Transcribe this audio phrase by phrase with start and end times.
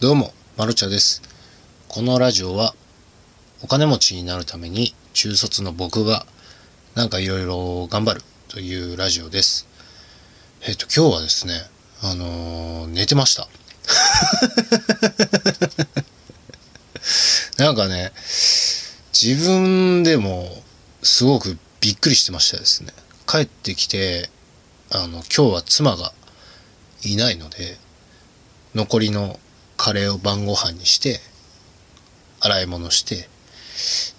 [0.00, 1.22] どうも、まるちゃです。
[1.88, 2.72] このラジオは、
[3.64, 6.24] お金持ちになるために中卒の僕が、
[6.94, 9.66] なんかいろいろ頑張るというラジオです。
[10.68, 11.54] えっ、と、今日はですね、
[12.00, 13.48] あのー寝てました。
[17.58, 18.12] なんかね、
[19.12, 20.62] 自分でも
[21.02, 22.94] すごくびっくりしてましたですね。
[23.26, 24.30] 帰ってきて、
[24.90, 26.12] あの、今日は妻が
[27.02, 27.80] いないので、
[28.76, 29.40] 残りの
[29.78, 31.20] カレーを晩ご飯にして、
[32.40, 33.28] 洗い物して、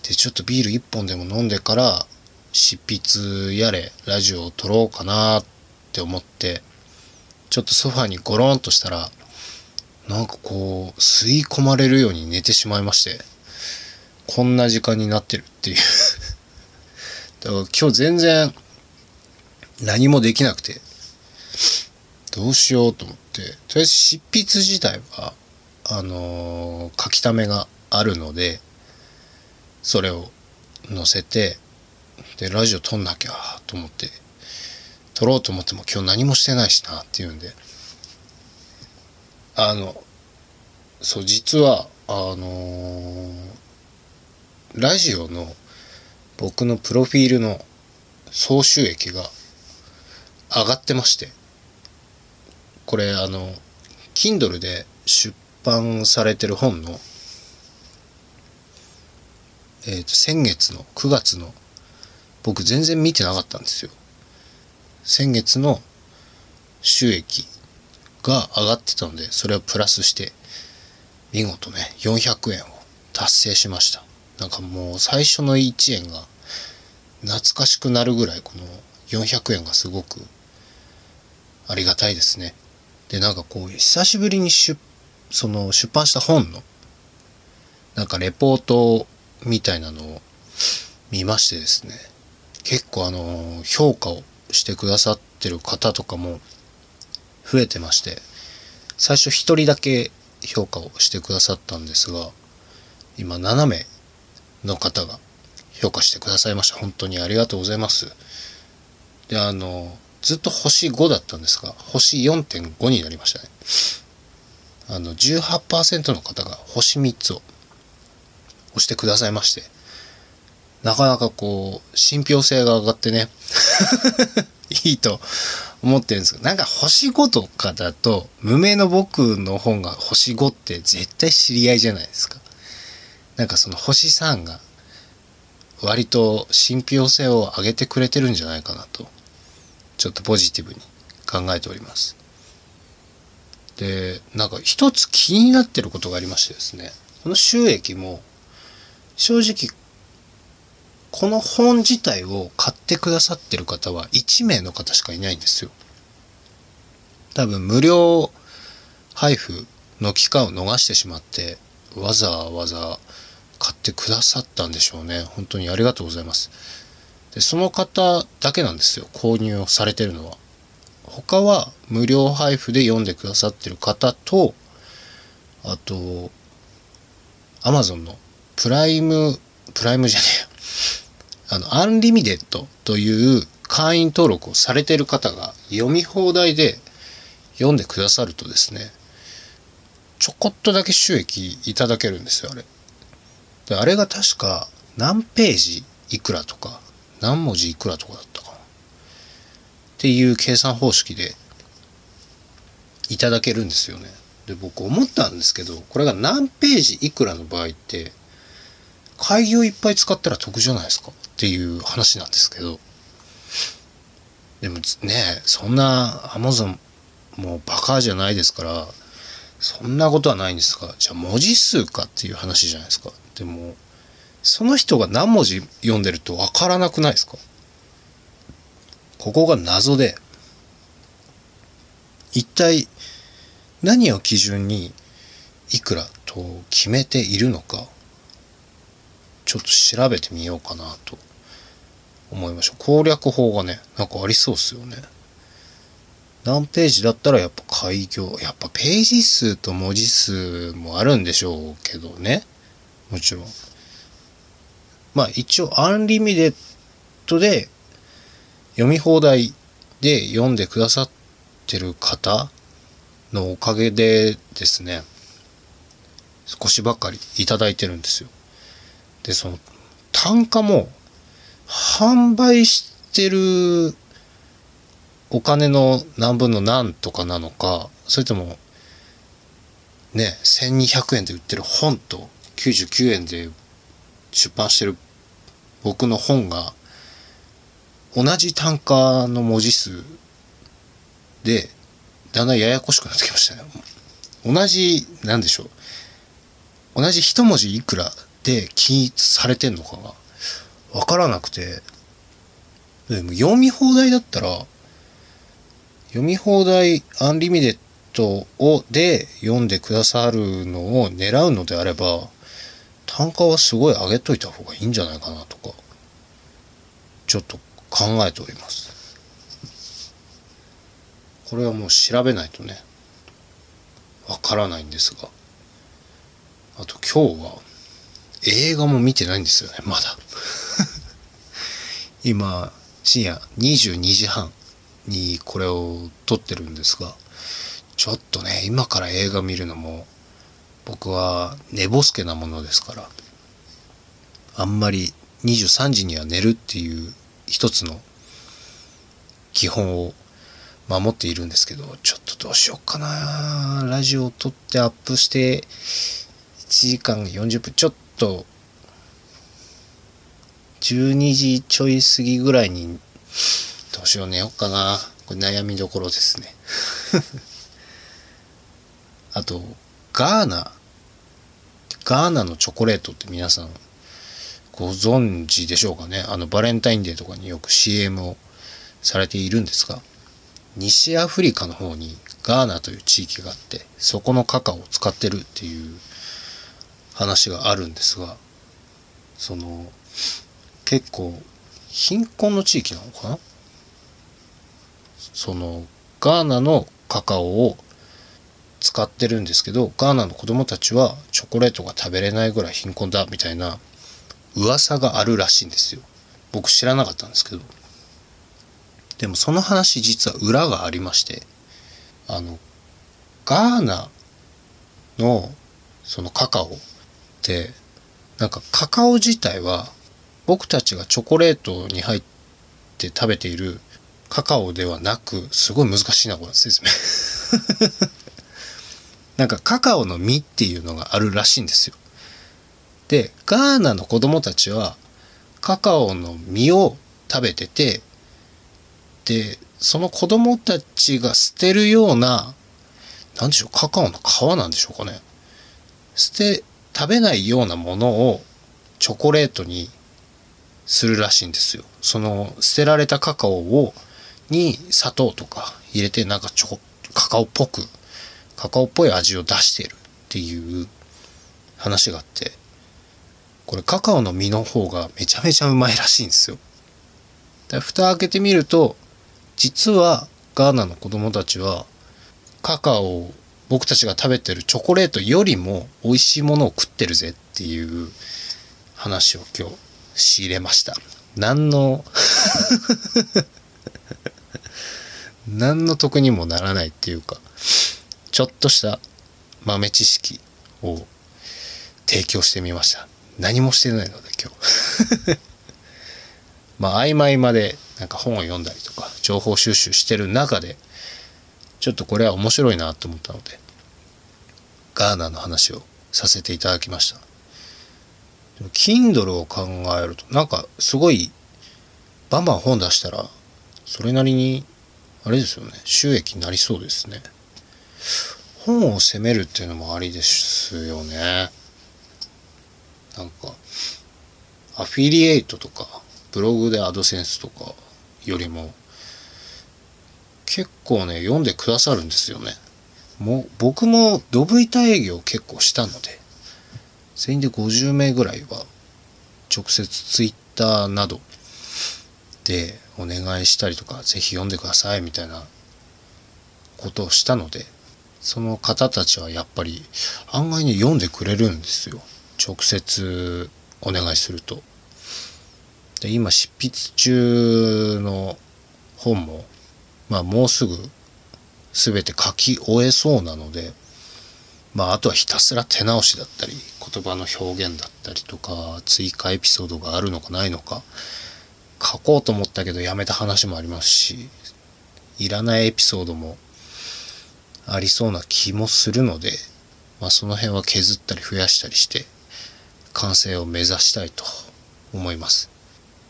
[0.07, 2.07] で、ちょっとビール一本でも飲んでから、
[2.53, 5.45] 執筆やれ、ラジオを撮ろうかなっ
[5.91, 6.63] て思って、
[7.49, 9.11] ちょっとソファにゴロンとしたら、
[10.07, 13.23] なんかこう、吸い込まれるように寝てしまいまして、
[14.27, 15.77] こんな時間になってるっていう。
[17.41, 18.55] だから今日全然
[19.81, 20.79] 何もできなくて、
[22.31, 25.33] どうしようと思って、とりあえず執筆自体は、
[25.85, 28.59] あのー書き溜めがあるので、
[29.81, 30.29] それを
[30.87, 31.57] 載せて、
[32.37, 33.31] で、ラジオ撮んなきゃ
[33.67, 34.07] と思って、
[35.13, 37.51] 撮ろうと思っても今日何もしてないしなっていうんで、
[39.55, 39.95] あの、
[41.01, 43.49] そう、実は、あのー
[44.75, 45.47] ラジオの
[46.37, 47.59] 僕のプロフィールの
[48.29, 49.23] 総収益が
[50.55, 51.29] 上がってまして、
[52.85, 53.51] これあの、
[54.13, 56.99] Kindle で出版されてる本の、
[59.87, 61.53] えっ、と、先月の9月の、
[62.43, 63.91] 僕全然見てなかったんですよ。
[65.03, 65.81] 先月の
[66.81, 67.47] 収益
[68.23, 70.31] が上がってたので、それをプラスして、
[71.31, 72.65] 見事ね、400円を
[73.13, 74.03] 達成しました。
[74.39, 76.23] なんかもう最初の1円が
[77.21, 78.63] 懐かしくなるぐらいこの
[79.09, 80.21] 400円がすごく
[81.67, 82.55] ありがたいですね。
[83.09, 84.79] で、なんかこう、久しぶりに出、
[85.29, 86.63] その出版した本の、
[87.95, 89.07] なんかレポート
[89.45, 90.21] みたいなのを
[91.11, 91.93] 見ましてですね、
[92.63, 96.39] 結構あの、評価をしてくださってる方とかも
[97.45, 98.21] 増えてまして、
[98.97, 100.11] 最初一人だけ
[100.41, 102.29] 評価をしてくださったんですが、
[103.17, 103.85] 今7名
[104.63, 105.19] の方が
[105.73, 106.79] 評価してくださいました。
[106.79, 108.13] 本当にありがとうございます。
[109.29, 113.49] で、あの、ずっと星5だったんですが、星4.5になりましたね。
[114.89, 117.41] あの、18%の方が星3つを
[118.71, 119.63] 押してくださいまして、
[120.83, 123.29] なかなかこう、信憑性が上がってね、
[124.83, 125.19] いいと
[125.81, 132.39] 思ってるんですけど、なんか星5とかだと、無名の僕の本が星5って絶対知り合いじゃないですか。
[133.39, 134.59] なんかその星3が
[135.81, 139.07] 割と信憑性を上げてくれてるんじゃないかなと
[139.97, 140.81] ちょっとポジティブに
[141.25, 142.17] 考えております
[143.79, 146.91] でなんか一つ気になってることがありましてですね
[147.23, 148.21] この収益も
[149.15, 149.75] 正直
[151.11, 155.71] この本自体を買ってくださってる方は1名の方しかいないんですよ
[157.33, 158.31] 多分無料
[159.15, 159.65] 配布
[160.01, 161.57] の期間を逃してしまって
[161.95, 162.99] わざわざ
[163.59, 165.21] 買ってくださったんでしょうね。
[165.21, 166.49] 本当にありがとうございます。
[167.35, 169.05] で、その方だけなんですよ。
[169.13, 170.37] 購入をされてるのは。
[171.21, 174.53] 他は無料配布で読んでくださってる方と、
[175.63, 176.31] あと、
[177.61, 178.17] アマゾンの
[178.55, 179.37] プライム、
[179.73, 180.47] プライムじゃねえよ。
[181.51, 186.79] あの、アンリミテッドという会員登録をされてる方が読み放題で
[187.53, 188.91] 読んでくださるとですね、
[190.19, 192.65] ちょこっとだけ収益いただけるんですよ、あれ。
[193.67, 194.67] で、あれが確か
[194.97, 196.81] 何ページいくらとか、
[197.21, 198.28] 何文字いくらとかだった。
[199.99, 201.35] っていう計算方式で
[203.09, 204.09] いただけるんですよね。
[204.45, 208.13] で、僕思ったんですけど、これが何ページいくらの場合って、
[209.17, 211.11] 開業いっぱい使ったら得じゃないですか？
[211.11, 212.79] っていう話なんですけど。
[214.61, 216.77] でもね、そんな Amazon
[217.35, 218.87] もうバカじゃないですから、
[219.59, 223.11] そんなことはないんですが、じゃあ文字数かっていう話じゃないですか？
[223.35, 223.75] でも、
[224.43, 227.37] その人が何文字読んでるとわからなくないですか？
[229.19, 230.15] ここが謎で、
[232.31, 232.87] 一体
[233.83, 234.93] 何を基準に
[235.71, 237.85] いくらと決めているのか、
[239.43, 241.17] ちょっと調べてみようかなと
[242.31, 242.77] 思いました。
[242.77, 244.95] 攻略法がね、なんかありそうですよね。
[246.45, 252.43] 何ページだったらやっぱ開業、やっぱページ数と文字数もあるんでしょうけどね。
[253.11, 253.45] もちろん。
[255.13, 257.67] まあ一応 Unlimited で
[258.79, 259.53] 読み放題
[259.99, 261.09] で読んでくださっ
[261.67, 262.49] てる方
[263.33, 265.01] のおかげでですね、
[266.45, 268.29] 少しばかりいただいてるんですよ。
[269.23, 269.59] で、その
[270.13, 270.87] 単価も
[271.67, 273.93] 販売してる
[275.29, 278.57] お金の何分の何とかなのか、それとも
[280.13, 283.49] ね、1200円で売ってる本と99円で
[284.31, 284.95] 出版してる
[285.83, 286.73] 僕の本が
[288.15, 290.03] 同じ単価の文字数
[291.43, 291.69] で
[292.31, 293.63] だんだんややこしくなってきましたね。
[294.45, 295.69] 同じ、なんでしょう。
[297.01, 298.11] 同じ一文字いくら
[298.43, 300.13] で均一されてんのかが
[300.93, 301.81] わからなくて、
[303.09, 304.65] でも読み放題だったら、
[306.07, 307.77] 読み放題アンリミテッ
[308.13, 312.29] ドをで読んでくださるのを狙うのであれば、
[313.05, 315.75] 単価はすごい上げといた方がいいんじゃないかなとか、
[317.27, 317.59] ちょっと
[317.89, 318.89] 考えております。
[321.49, 322.77] これはもう調べないとね、
[324.27, 325.29] わからないんですが。
[326.77, 327.61] あと今日は
[328.45, 330.17] 映画も見てないんですよね、まだ。
[332.23, 332.71] 今、
[333.03, 334.51] 深夜22時半
[335.07, 337.15] にこれを撮ってるんですが、
[337.97, 340.07] ちょっとね、今から映画見るのも、
[340.85, 343.09] 僕は寝ぼすけなものですから、
[344.55, 345.13] あんまり
[345.43, 347.13] 23時には寝るっていう
[347.49, 347.99] 一つの
[349.53, 350.13] 基本を
[350.87, 353.85] 守っているんですけど、ちょっとどうしようかな。
[353.89, 355.67] ラジオを撮ってアップして、1
[356.67, 358.45] 時間40分、ちょっと、
[360.81, 362.99] 12時ちょい過ぎぐらいに、
[363.95, 364.97] どうしよう寝ようかな。
[365.25, 366.55] これ悩みどころですね。
[369.33, 369.63] あと、
[370.13, 370.71] ガーナ。
[372.05, 373.69] ガーナのチョコレートって皆さん
[374.79, 376.23] ご存知でしょうかね？
[376.27, 378.37] あの、バレンタインデーとかによく CM を
[379.01, 380.01] されているんですが、
[380.77, 385.93] 西アフリカの方にガーナという地域があってそこのカカオを使ってるっていう
[387.13, 388.37] 話があるんですが
[389.35, 389.85] その
[390.85, 391.33] 結構
[391.87, 393.37] 貧困の地域なのかな？
[395.33, 395.83] その
[396.21, 397.77] ガーナのカカオを
[398.79, 403.77] 使ってるんですけどガーナの子供たちはチョコレートが食べれないぐらい貧困だみたいな
[404.55, 406.01] 噂があるらしいんですよ。
[406.51, 407.61] 僕知らなかったんですけど。
[409.17, 411.43] でもその話実は裏がありまして、
[412.27, 412.57] あの、
[413.45, 414.09] ガーナ
[415.17, 415.51] の
[416.03, 416.69] そのカカオっ
[417.41, 417.71] て、
[418.37, 419.91] なんかカカオ自体は
[420.45, 422.23] 僕たちがチョコレートに入っ
[422.97, 423.79] て食べている
[424.29, 428.09] カカオではなく、すごい難しいな、これ説明。
[429.37, 431.95] なんかカカオの実っていうのがあるらしいんですよ。
[433.09, 434.95] で、ガーナの子供たちは
[435.61, 436.95] カカオの実を
[437.29, 438.01] 食べてて、
[439.25, 442.53] で、その子供たちが捨てるような、
[443.39, 445.19] なんでしょう、カカオの皮なんでしょうかね。
[446.15, 446.63] 捨て、
[446.95, 448.41] 食べないようなものを
[448.99, 449.89] チョコレートに
[450.85, 451.83] するらしいんですよ。
[452.01, 453.93] その捨てられたカカオを、
[454.49, 456.79] に砂糖とか入れてなんかチョコ、
[457.13, 457.87] カカオっぽく、
[458.55, 459.97] カカオっぽい味を出してるっ
[460.29, 460.87] ていう
[461.77, 462.58] 話があって、
[463.69, 466.57] これカカオの実の方がめちゃめちゃうまいらしいんですよ。
[467.67, 468.95] で蓋開けてみると
[469.57, 471.85] 実はガーナの子供たちは
[472.63, 473.33] カカオを
[473.69, 478.09] 僕たちが食べてるチョコレートよりも美味しいものを食ってるぜっていう
[478.95, 479.75] 話を今日
[480.15, 480.95] 仕入れました。
[481.35, 482.03] 何の
[485.47, 487.39] 何の得にもならないっていうか
[488.31, 488.99] ちょっとした
[489.63, 490.39] 豆知識
[490.81, 491.05] を
[492.07, 493.07] 提供してみました。
[493.39, 495.39] 何もしてないので今日
[496.77, 500.77] まあ合間合間でなんか本を読んだりとか情報収集してる中で
[501.79, 503.59] ちょっとこれは面白いなと思ったので
[504.93, 505.81] ガーナの話を
[506.11, 507.19] させていただきました。
[508.73, 509.67] Kindle を考
[509.97, 511.31] えるとなんかすごい
[512.29, 513.29] バンバン本出したら
[513.85, 514.65] それなりに
[515.23, 517.23] あれですよね収益になりそうですね。
[518.65, 521.49] 本を責めるっていうのもありですよね。
[523.19, 523.53] なんか
[524.77, 525.85] アフィリエイトとか
[526.31, 527.73] ブログでアドセンスとか
[528.25, 528.73] よりも
[530.45, 532.53] 結構ね読んでくださるんですよね。
[533.19, 536.17] もう僕もドブ板営業結構したので
[537.17, 538.65] 全員で50名ぐらいは
[539.53, 541.19] 直接ツイッターなど
[542.45, 545.43] でお願いしたりとかぜひ読んでくださいみたいな
[546.77, 547.65] ことをしたので
[548.21, 549.83] その方たちはやっぱり
[550.31, 551.99] 案外に読んでくれるんですよ。
[552.43, 553.49] 直接
[553.81, 554.61] お願いすると。
[556.01, 558.37] で今執筆中の
[558.97, 559.45] 本も、
[560.09, 560.75] まあ、もうすぐ
[561.73, 563.73] 全て書き終えそうなので
[564.73, 570.81] まああとはひたすら手直しだったり言葉の表現だったりとか追加エピソードがあるのかないのか
[571.81, 574.29] 書こうと思ったけどやめた話もありますし
[575.17, 576.37] いらないエピソードも
[577.67, 579.31] ありそうな気もするので、
[580.01, 582.05] まあ、その辺は削ったり増やしたりして
[582.93, 584.23] 完成を目指したいと
[584.93, 585.49] 思います。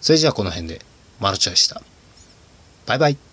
[0.01, 0.81] それじゃあこの辺で
[1.19, 1.81] マルチャでした。
[2.85, 3.28] バイバイ。